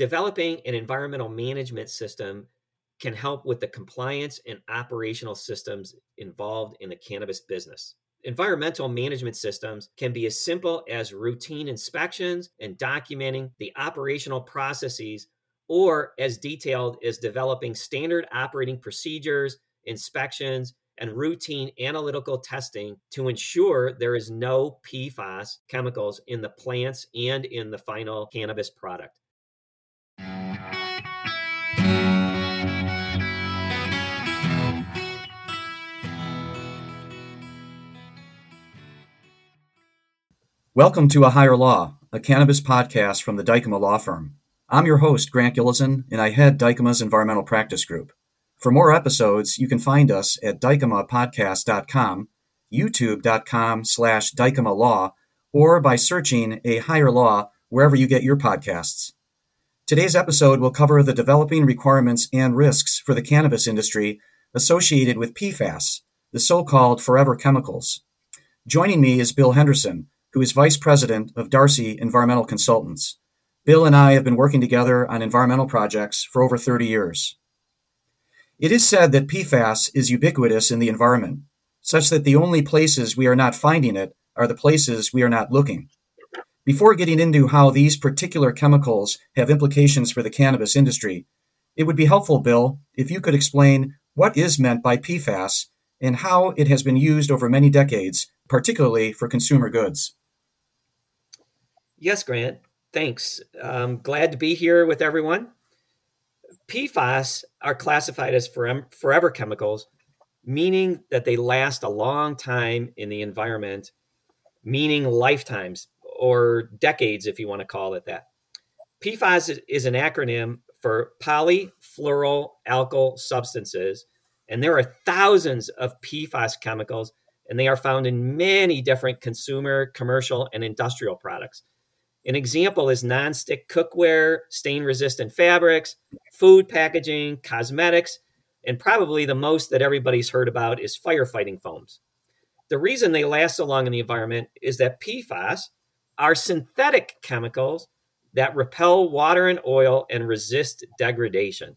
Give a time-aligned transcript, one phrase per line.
[0.00, 2.46] developing an environmental management system
[3.02, 7.96] can help with the compliance and operational systems involved in the cannabis business.
[8.24, 15.26] Environmental management systems can be as simple as routine inspections and documenting the operational processes,
[15.68, 23.92] or as detailed as developing standard operating procedures, inspections, and routine analytical testing to ensure
[23.92, 29.18] there is no PFAS chemicals in the plants and in the final cannabis product.
[40.76, 44.36] Welcome to A Higher Law, a cannabis podcast from the Dykema Law Firm.
[44.68, 48.12] I'm your host, Grant Gilezan, and I head Dykema's Environmental Practice Group.
[48.56, 52.28] For more episodes, you can find us at dykemapodcast.com,
[52.72, 55.10] youtube.com slash dykemalaw,
[55.52, 59.10] or by searching A Higher Law wherever you get your podcasts.
[59.88, 64.20] Today's episode will cover the developing requirements and risks for the cannabis industry
[64.54, 66.02] associated with PFAS,
[66.32, 68.04] the so-called forever chemicals.
[68.68, 73.18] Joining me is Bill Henderson, who is Vice President of Darcy Environmental Consultants.
[73.64, 77.36] Bill and I have been working together on environmental projects for over 30 years.
[78.58, 81.40] It is said that PFAS is ubiquitous in the environment,
[81.80, 85.28] such that the only places we are not finding it are the places we are
[85.28, 85.88] not looking.
[86.64, 91.26] Before getting into how these particular chemicals have implications for the cannabis industry,
[91.74, 95.66] it would be helpful, Bill, if you could explain what is meant by PFAS
[96.00, 100.14] and how it has been used over many decades, particularly for consumer goods.
[102.00, 102.58] Yes, Grant.
[102.92, 103.40] Thanks.
[103.62, 105.50] I'm glad to be here with everyone.
[106.66, 109.86] PFAS are classified as forever chemicals,
[110.44, 113.92] meaning that they last a long time in the environment,
[114.64, 118.28] meaning lifetimes or decades, if you want to call it that.
[119.04, 124.06] PFAS is an acronym for polyfluoroalkyl substances,
[124.48, 127.12] and there are thousands of PFAS chemicals,
[127.48, 131.62] and they are found in many different consumer, commercial, and industrial products.
[132.26, 135.96] An example is nonstick cookware, stain resistant fabrics,
[136.32, 138.18] food packaging, cosmetics,
[138.66, 142.00] and probably the most that everybody's heard about is firefighting foams.
[142.68, 145.62] The reason they last so long in the environment is that PFAS
[146.18, 147.88] are synthetic chemicals
[148.34, 151.76] that repel water and oil and resist degradation.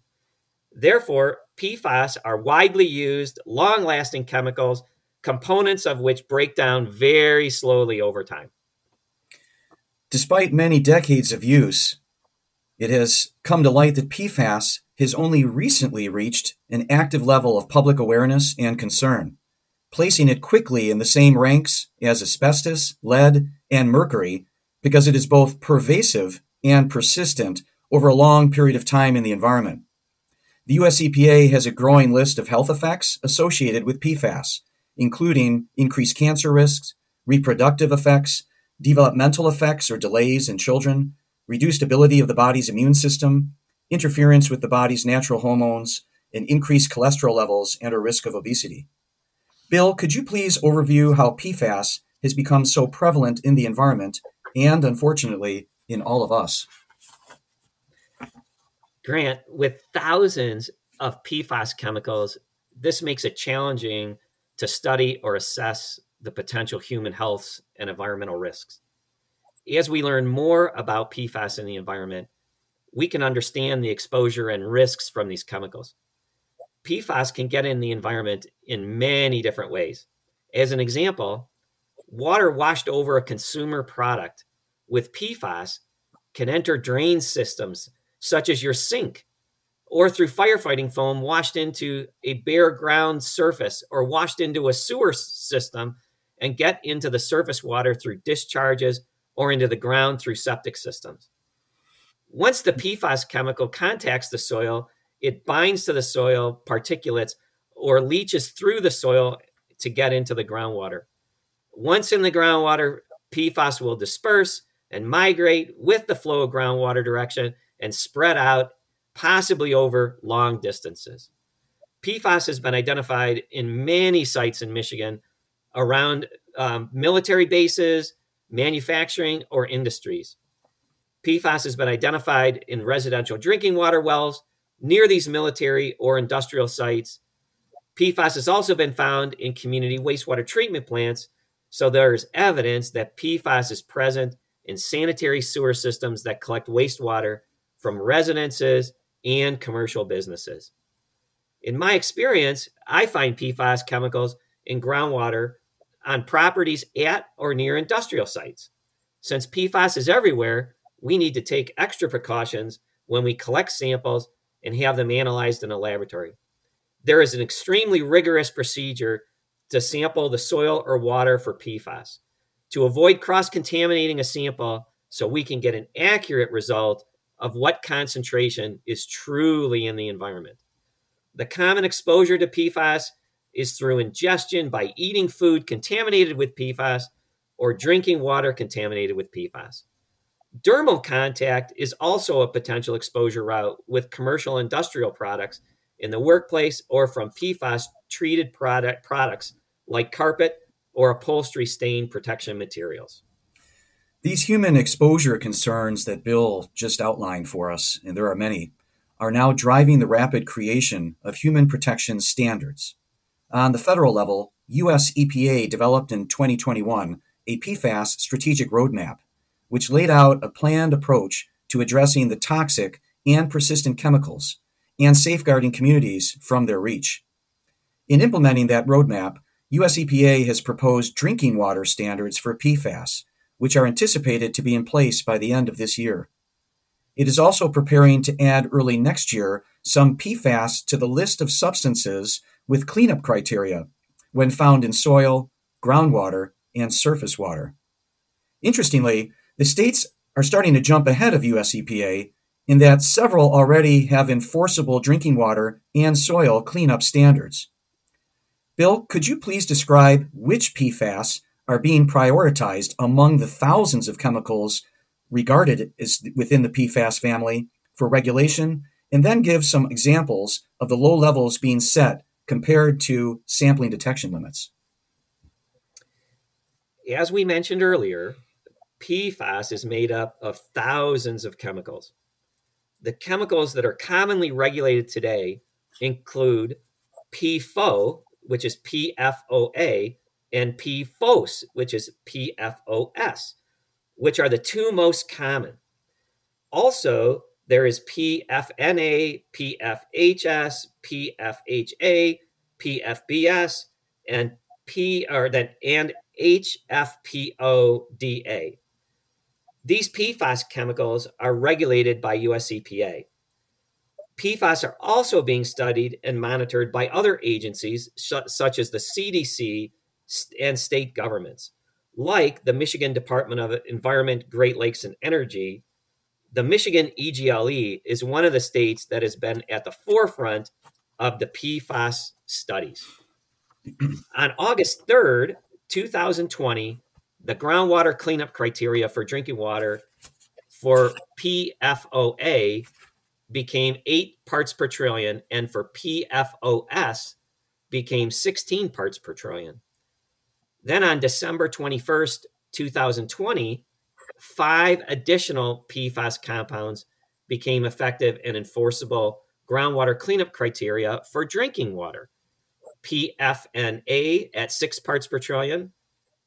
[0.71, 4.83] Therefore, PFAS are widely used, long lasting chemicals,
[5.21, 8.49] components of which break down very slowly over time.
[10.13, 11.97] Despite many decades of use,
[12.77, 17.67] it has come to light that PFAS has only recently reached an active level of
[17.67, 19.37] public awareness and concern,
[19.91, 24.45] placing it quickly in the same ranks as asbestos, lead, and mercury
[24.83, 29.31] because it is both pervasive and persistent over a long period of time in the
[29.31, 29.81] environment.
[30.67, 34.59] The US EPA has a growing list of health effects associated with PFAS,
[34.95, 36.93] including increased cancer risks,
[37.25, 38.43] reproductive effects,
[38.83, 41.15] developmental effects or delays in children,
[41.47, 43.55] reduced ability of the body's immune system,
[43.89, 48.87] interference with the body's natural hormones, and increased cholesterol levels and a risk of obesity.
[49.69, 54.19] Bill, could you please overview how PFAS has become so prevalent in the environment
[54.55, 56.67] and, unfortunately, in all of us?
[59.05, 60.69] Grant, with thousands
[60.99, 62.37] of PFAS chemicals,
[62.75, 64.17] this makes it challenging
[64.57, 68.79] to study or assess the potential human health and environmental risks.
[69.73, 72.27] As we learn more about PFAS in the environment,
[72.95, 75.95] we can understand the exposure and risks from these chemicals.
[76.85, 80.05] PFAS can get in the environment in many different ways.
[80.53, 81.49] As an example,
[82.07, 84.45] water washed over a consumer product
[84.87, 85.79] with PFAS
[86.33, 89.25] can enter drain systems such as your sink
[89.87, 95.13] or through firefighting foam washed into a bare ground surface or washed into a sewer
[95.13, 95.95] system
[96.43, 99.01] and get into the surface water through discharges
[99.35, 101.29] or into the ground through septic systems.
[102.29, 104.89] Once the PFAS chemical contacts the soil,
[105.21, 107.31] it binds to the soil particulates
[107.75, 109.37] or leaches through the soil
[109.79, 111.03] to get into the groundwater.
[111.71, 112.99] Once in the groundwater,
[113.31, 118.71] PFAS will disperse and migrate with the flow of groundwater direction and spread out,
[119.15, 121.29] possibly over long distances.
[122.01, 125.21] PFAS has been identified in many sites in Michigan
[125.75, 126.27] around
[126.57, 128.13] um, military bases,
[128.49, 130.37] manufacturing, or industries.
[131.25, 134.43] PFAS has been identified in residential drinking water wells
[134.81, 137.19] near these military or industrial sites.
[137.95, 141.29] PFAS has also been found in community wastewater treatment plants,
[141.69, 144.35] so there's evidence that PFAS is present
[144.65, 147.39] in sanitary sewer systems that collect wastewater
[147.79, 148.93] from residences
[149.25, 150.71] and commercial businesses.
[151.61, 154.35] In my experience, I find PFAS chemicals
[154.65, 155.55] in groundwater
[156.05, 158.69] on properties at or near industrial sites.
[159.21, 164.27] Since PFAS is everywhere, we need to take extra precautions when we collect samples
[164.63, 166.33] and have them analyzed in a laboratory.
[167.03, 169.23] There is an extremely rigorous procedure
[169.69, 172.19] to sample the soil or water for PFAS.
[172.71, 177.05] To avoid cross contaminating a sample so we can get an accurate result
[177.39, 180.57] of what concentration is truly in the environment.
[181.35, 183.05] The common exposure to PFAS
[183.53, 187.03] is through ingestion by eating food contaminated with PFAS
[187.57, 189.83] or drinking water contaminated with PFAS.
[190.61, 195.61] Dermal contact is also a potential exposure route with commercial industrial products
[195.99, 199.53] in the workplace or from PFAS treated product products
[199.87, 200.59] like carpet
[200.93, 203.23] or upholstery stain protection materials.
[204.21, 208.71] These human exposure concerns that Bill just outlined for us, and there are many,
[209.19, 212.95] are now driving the rapid creation of human protection standards.
[213.53, 219.17] On the federal level, US EPA developed in 2021 a PFAS strategic roadmap,
[219.67, 224.57] which laid out a planned approach to addressing the toxic and persistent chemicals
[224.99, 227.23] and safeguarding communities from their reach.
[228.07, 229.37] In implementing that roadmap,
[229.69, 233.23] US EPA has proposed drinking water standards for PFAS,
[233.59, 236.27] which are anticipated to be in place by the end of this year.
[237.15, 241.51] It is also preparing to add early next year some PFAS to the list of
[241.51, 243.87] substances with cleanup criteria
[244.31, 245.51] when found in soil,
[245.83, 247.75] groundwater, and surface water.
[248.61, 252.31] Interestingly, the states are starting to jump ahead of US EPA
[252.67, 257.69] in that several already have enforceable drinking water and soil cleanup standards.
[258.77, 264.81] Bill, could you please describe which PFAS are being prioritized among the thousands of chemicals
[265.29, 270.97] regarded as within the PFAS family for regulation, and then give some examples of the
[270.97, 274.71] low levels being set compared to sampling detection limits?
[277.13, 278.35] As we mentioned earlier,
[278.99, 282.13] PFAS is made up of thousands of chemicals.
[283.01, 285.61] The chemicals that are commonly regulated today
[285.99, 286.77] include
[287.33, 290.15] PFO, which is PFOA,
[290.53, 293.53] and PFOS, which is PFOS,
[294.15, 295.73] which are the two most common.
[296.71, 302.39] Also, there is PFNA, PFHS, PFHA,
[302.79, 303.85] PFBS,
[304.29, 304.51] and
[304.85, 307.17] P or then and HFPODA.
[309.85, 313.25] These PFAS chemicals are regulated by US EPA.
[314.37, 319.91] PFAS are also being studied and monitored by other agencies such as the CDC
[320.59, 321.71] and state governments,
[322.17, 325.83] like the Michigan Department of Environment, Great Lakes, and Energy.
[326.53, 330.69] The Michigan EGLE is one of the states that has been at the forefront
[331.17, 333.03] of the PFAS studies.
[334.35, 335.55] On August 3rd,
[335.89, 337.01] 2020,
[337.43, 340.01] the groundwater cleanup criteria for drinking water
[340.69, 342.85] for PFOA
[343.51, 347.33] became 8 parts per trillion, and for PFOS
[347.89, 349.81] became 16 parts per trillion.
[350.83, 353.83] Then on December 21st, 2020,
[354.43, 357.05] five additional PFAS compounds
[357.47, 362.29] became effective and enforceable groundwater cleanup criteria for drinking water.
[363.03, 365.93] PFNA at 6 parts per trillion,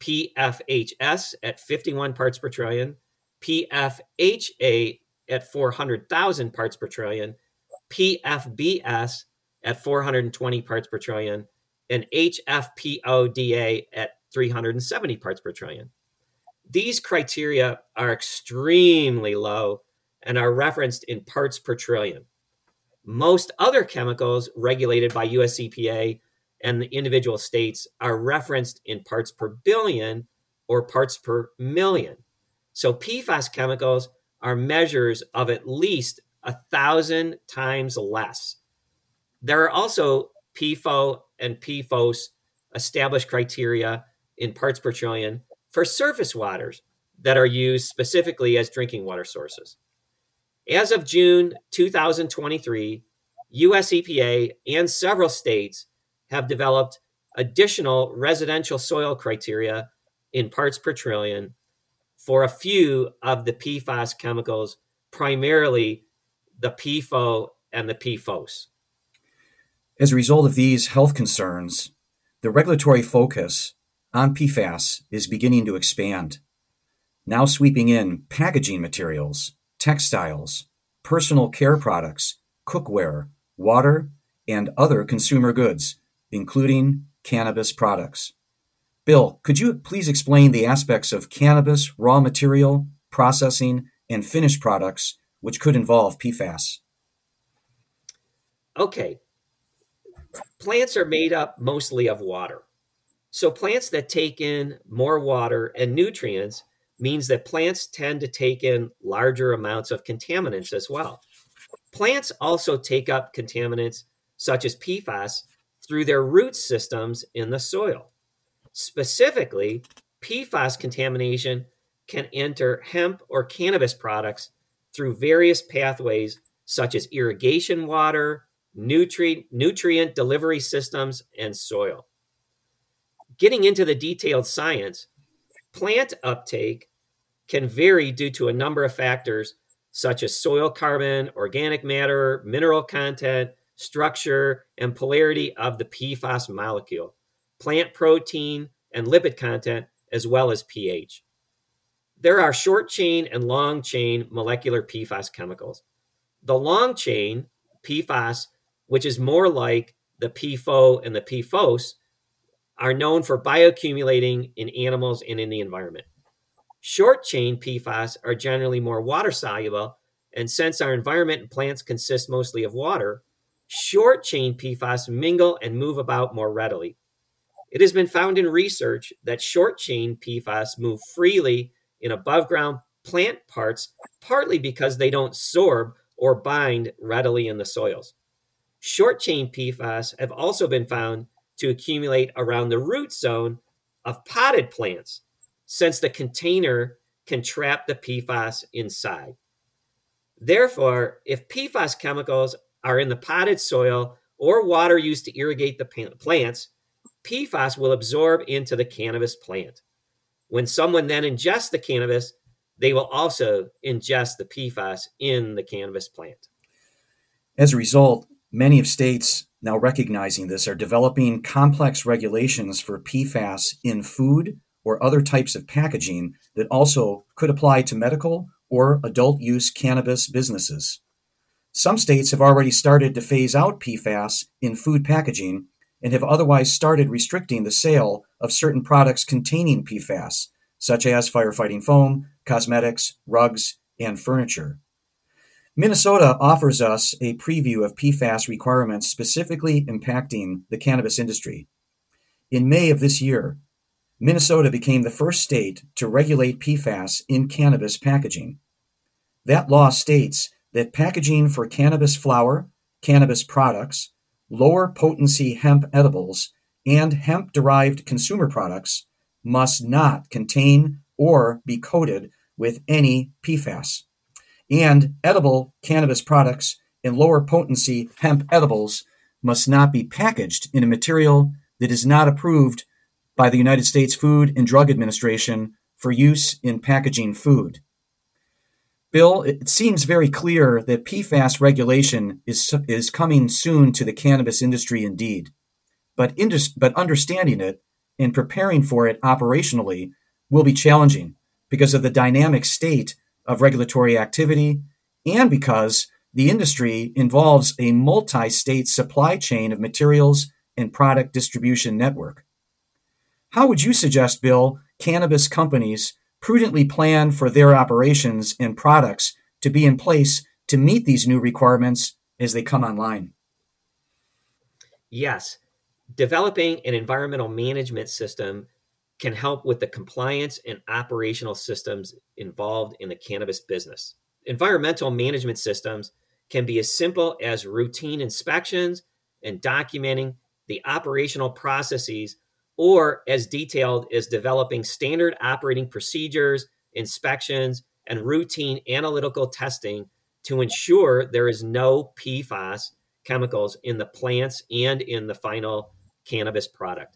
[0.00, 2.96] PFHS at 51 parts per trillion,
[3.40, 5.00] PFHA
[5.30, 7.34] at 400,000 parts per trillion,
[7.88, 9.24] PFBS
[9.64, 11.46] at 420 parts per trillion,
[11.88, 15.90] and HFPODA at 370 parts per trillion.
[16.70, 19.82] These criteria are extremely low
[20.22, 22.24] and are referenced in parts per trillion.
[23.04, 26.20] Most other chemicals regulated by US EPA
[26.62, 30.26] and the individual states are referenced in parts per billion
[30.66, 32.16] or parts per million.
[32.72, 34.08] So PFAS chemicals
[34.42, 38.56] are measures of at least a thousand times less.
[39.40, 42.28] There are also PFO and PFOS
[42.74, 44.04] established criteria
[44.38, 45.42] in parts per trillion
[45.76, 46.80] for surface waters
[47.20, 49.76] that are used specifically as drinking water sources.
[50.66, 53.02] As of June 2023,
[53.50, 55.84] US EPA and several states
[56.30, 57.00] have developed
[57.36, 59.90] additional residential soil criteria
[60.32, 61.52] in parts per trillion
[62.16, 64.78] for a few of the PFAS chemicals,
[65.10, 66.04] primarily
[66.58, 68.68] the PFO and the PFOS.
[70.00, 71.90] As a result of these health concerns,
[72.40, 73.74] the regulatory focus
[74.12, 76.38] on PFAS is beginning to expand,
[77.26, 80.66] now sweeping in packaging materials, textiles,
[81.02, 84.10] personal care products, cookware, water,
[84.48, 85.96] and other consumer goods,
[86.30, 88.32] including cannabis products.
[89.04, 95.18] Bill, could you please explain the aspects of cannabis raw material, processing, and finished products
[95.40, 96.78] which could involve PFAS?
[98.78, 99.20] Okay.
[100.60, 102.62] Plants are made up mostly of water.
[103.36, 106.64] So plants that take in more water and nutrients
[106.98, 111.20] means that plants tend to take in larger amounts of contaminants as well.
[111.92, 114.04] Plants also take up contaminants
[114.38, 115.42] such as PFAS
[115.86, 118.08] through their root systems in the soil.
[118.72, 119.82] Specifically,
[120.22, 121.66] PFAS contamination
[122.06, 124.48] can enter hemp or cannabis products
[124.94, 132.06] through various pathways such as irrigation water, nutrient, nutrient delivery systems, and soil.
[133.38, 135.08] Getting into the detailed science,
[135.72, 136.88] plant uptake
[137.48, 139.54] can vary due to a number of factors
[139.92, 147.14] such as soil carbon, organic matter, mineral content, structure, and polarity of the PFAS molecule,
[147.60, 151.22] plant protein, and lipid content, as well as pH.
[152.18, 155.82] There are short chain and long chain molecular PFAS chemicals.
[156.42, 157.46] The long chain,
[157.82, 158.46] PFAS,
[158.86, 161.94] which is more like the PFO and the PFOS,
[162.78, 166.06] are known for bioaccumulating in animals and in the environment.
[166.80, 169.98] Short chain PFAS are generally more water soluble,
[170.34, 173.22] and since our environment and plants consist mostly of water,
[173.66, 176.96] short chain PFAS mingle and move about more readily.
[177.70, 182.78] It has been found in research that short chain PFAS move freely in above ground
[183.04, 188.14] plant parts, partly because they don't sorb or bind readily in the soils.
[188.80, 191.26] Short chain PFAS have also been found
[191.58, 193.58] to accumulate around the root zone
[194.04, 195.22] of potted plants,
[195.66, 199.34] since the container can trap the PFAS inside.
[200.40, 205.84] Therefore, if PFAS chemicals are in the potted soil or water used to irrigate the
[206.18, 206.68] plants,
[207.24, 209.82] PFAS will absorb into the cannabis plant.
[210.48, 212.34] When someone then ingests the cannabis,
[212.78, 216.48] they will also ingest the PFAS in the cannabis plant.
[217.58, 223.76] As a result, many of states now recognizing this are developing complex regulations for PFAS
[223.82, 229.40] in food or other types of packaging that also could apply to medical or adult
[229.40, 231.00] use cannabis businesses.
[231.72, 235.66] Some states have already started to phase out PFAS in food packaging
[236.02, 240.48] and have otherwise started restricting the sale of certain products containing PFAS,
[240.78, 244.78] such as firefighting foam, cosmetics, rugs, and furniture.
[245.78, 251.68] Minnesota offers us a preview of PFAS requirements specifically impacting the cannabis industry.
[252.50, 253.58] In May of this year,
[254.18, 258.58] Minnesota became the first state to regulate PFAS in cannabis packaging.
[259.44, 262.70] That law states that packaging for cannabis flower,
[263.02, 264.14] cannabis products,
[264.48, 266.54] lower potency hemp edibles,
[266.86, 269.04] and hemp derived consumer products
[269.44, 274.05] must not contain or be coated with any PFAS
[274.70, 279.04] and edible cannabis products and lower potency hemp edibles
[279.42, 282.84] must not be packaged in a material that is not approved
[283.36, 287.80] by the United States Food and Drug Administration for use in packaging food.
[289.12, 294.60] Bill, it seems very clear that PFAS regulation is, is coming soon to the cannabis
[294.60, 295.50] industry indeed.
[296.16, 297.82] But, indus- but understanding it
[298.18, 300.12] and preparing for it operationally
[300.50, 301.36] will be challenging
[301.70, 303.14] because of the dynamic state
[303.46, 304.80] of regulatory activity
[305.24, 311.96] and because the industry involves a multi state supply chain of materials and product distribution
[311.96, 312.44] network.
[313.50, 319.70] How would you suggest, Bill, cannabis companies prudently plan for their operations and products to
[319.70, 323.32] be in place to meet these new requirements as they come online?
[325.10, 325.58] Yes.
[326.14, 328.66] Developing an environmental management system
[329.18, 334.14] can help with the compliance and operational systems involved in the cannabis business.
[334.44, 336.12] Environmental management systems
[336.50, 339.02] can be as simple as routine inspections
[339.42, 340.34] and documenting
[340.68, 342.36] the operational processes,
[342.76, 350.08] or as detailed as developing standard operating procedures, inspections, and routine analytical testing
[350.44, 352.90] to ensure there is no PFAS
[353.24, 355.90] chemicals in the plants and in the final
[356.24, 357.15] cannabis product.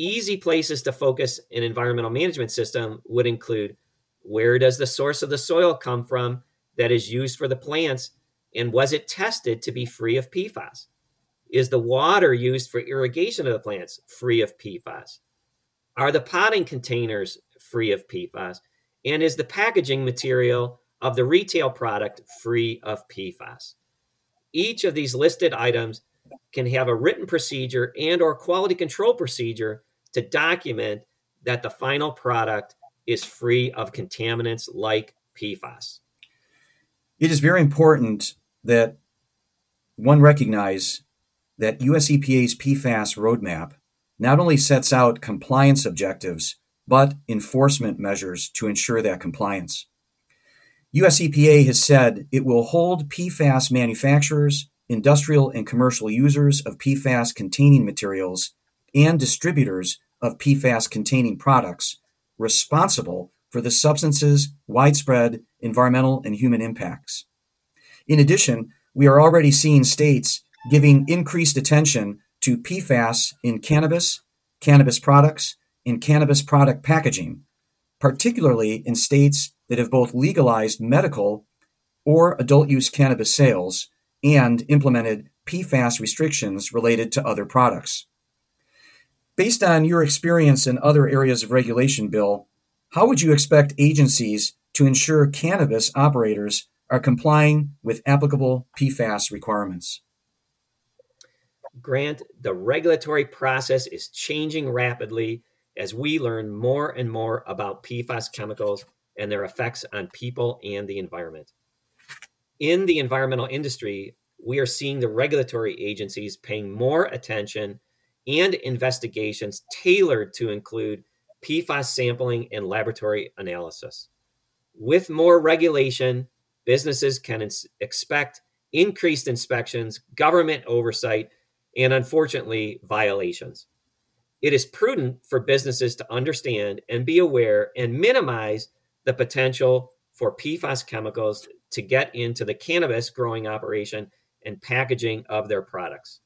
[0.00, 3.76] Easy places to focus an environmental management system would include
[4.22, 6.42] where does the source of the soil come from
[6.78, 8.12] that is used for the plants,
[8.54, 10.86] and was it tested to be free of PFAS?
[11.50, 15.18] Is the water used for irrigation of the plants free of PFAS?
[15.98, 18.60] Are the potting containers free of PFAS?
[19.04, 23.74] And is the packaging material of the retail product free of PFAS.
[24.54, 26.00] Each of these listed items
[26.54, 31.02] can have a written procedure and or quality control procedure to document
[31.42, 32.74] that the final product
[33.06, 36.00] is free of contaminants like PFAS.
[37.18, 38.98] It is very important that
[39.96, 41.02] one recognize
[41.58, 43.72] that US EPA's PFAS roadmap
[44.18, 49.86] not only sets out compliance objectives, but enforcement measures to ensure that compliance.
[50.92, 57.34] US EPA has said it will hold PFAS manufacturers, industrial and commercial users of PFAS
[57.34, 58.54] containing materials,
[58.94, 61.98] and distributors of PFAS containing products
[62.38, 67.26] responsible for the substance's widespread environmental and human impacts.
[68.06, 74.22] In addition, we are already seeing states giving increased attention to PFAS in cannabis,
[74.60, 75.56] cannabis products,
[75.86, 77.42] and cannabis product packaging,
[78.00, 81.46] particularly in states that have both legalized medical
[82.04, 83.88] or adult use cannabis sales
[84.22, 88.06] and implemented PFAS restrictions related to other products.
[89.40, 92.46] Based on your experience in other areas of regulation, Bill,
[92.90, 100.02] how would you expect agencies to ensure cannabis operators are complying with applicable PFAS requirements?
[101.80, 105.42] Grant, the regulatory process is changing rapidly
[105.74, 108.84] as we learn more and more about PFAS chemicals
[109.18, 111.50] and their effects on people and the environment.
[112.58, 117.80] In the environmental industry, we are seeing the regulatory agencies paying more attention
[118.38, 121.04] and investigations tailored to include
[121.42, 124.08] PFAS sampling and laboratory analysis.
[124.74, 126.28] With more regulation,
[126.64, 131.30] businesses can ins- expect increased inspections, government oversight,
[131.76, 133.66] and unfortunately, violations.
[134.42, 138.68] It is prudent for businesses to understand and be aware and minimize
[139.04, 144.10] the potential for PFAS chemicals to get into the cannabis growing operation
[144.44, 146.20] and packaging of their products.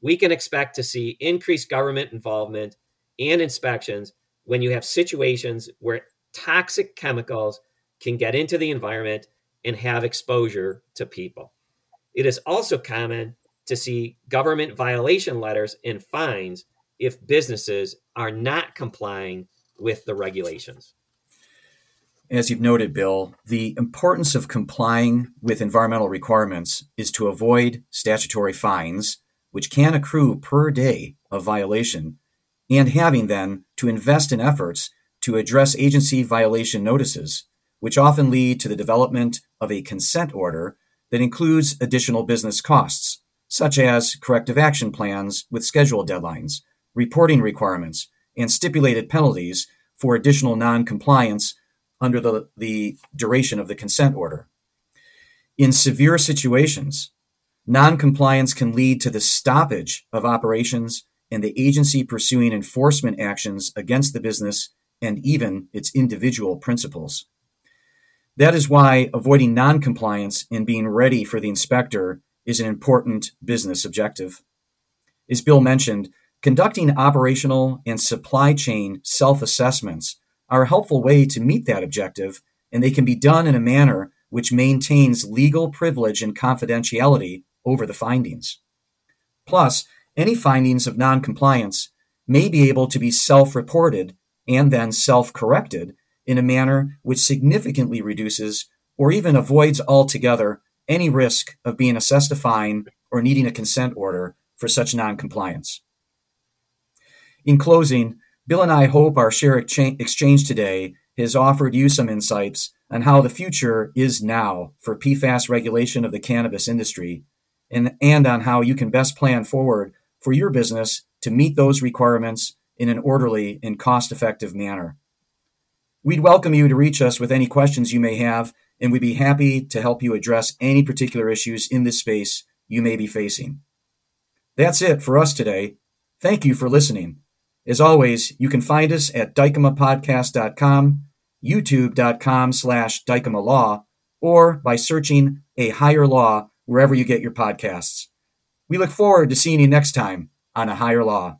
[0.00, 2.76] We can expect to see increased government involvement
[3.18, 4.12] and inspections
[4.44, 7.60] when you have situations where toxic chemicals
[8.00, 9.26] can get into the environment
[9.64, 11.52] and have exposure to people.
[12.14, 13.36] It is also common
[13.66, 16.64] to see government violation letters and fines
[16.98, 20.94] if businesses are not complying with the regulations
[22.30, 28.52] as you've noted, Bill, the importance of complying with environmental requirements is to avoid statutory
[28.52, 29.18] fines,
[29.50, 32.18] which can accrue per day of violation,
[32.68, 37.44] and having then to invest in efforts to address agency violation notices,
[37.80, 40.76] which often lead to the development of a consent order
[41.10, 46.62] that includes additional business costs, such as corrective action plans with schedule deadlines,
[46.94, 51.54] reporting requirements, and stipulated penalties for additional noncompliance
[52.00, 54.48] under the, the duration of the consent order.
[55.58, 57.10] In severe situations,
[57.70, 64.12] noncompliance can lead to the stoppage of operations and the agency pursuing enforcement actions against
[64.12, 67.26] the business and even its individual principals.
[68.36, 73.84] That is why avoiding noncompliance and being ready for the inspector is an important business
[73.84, 74.42] objective.
[75.30, 76.08] As Bill mentioned,
[76.42, 80.16] conducting operational and supply chain self assessments
[80.48, 83.60] are a helpful way to meet that objective, and they can be done in a
[83.60, 88.60] manner which maintains legal privilege and confidentiality over the findings.
[89.46, 89.84] Plus,
[90.16, 91.90] any findings of noncompliance
[92.26, 95.94] may be able to be self reported and then self corrected
[96.26, 102.30] in a manner which significantly reduces or even avoids altogether any risk of being assessed
[102.30, 105.82] a fine or needing a consent order for such noncompliance.
[107.44, 112.72] In closing, Bill and I hope our share exchange today has offered you some insights
[112.90, 117.24] on how the future is now for PFAS regulation of the cannabis industry
[117.70, 121.82] and, and on how you can best plan forward for your business to meet those
[121.82, 124.96] requirements in an orderly and cost effective manner.
[126.02, 129.14] We'd welcome you to reach us with any questions you may have, and we'd be
[129.14, 133.60] happy to help you address any particular issues in this space you may be facing.
[134.56, 135.76] That's it for us today.
[136.20, 137.18] Thank you for listening.
[137.66, 141.04] As always, you can find us at dykemapodcast.com,
[141.44, 143.84] youtube.com slash dykemalaw,
[144.20, 148.06] or by searching A Higher Law wherever you get your podcasts.
[148.68, 151.39] We look forward to seeing you next time on A Higher Law.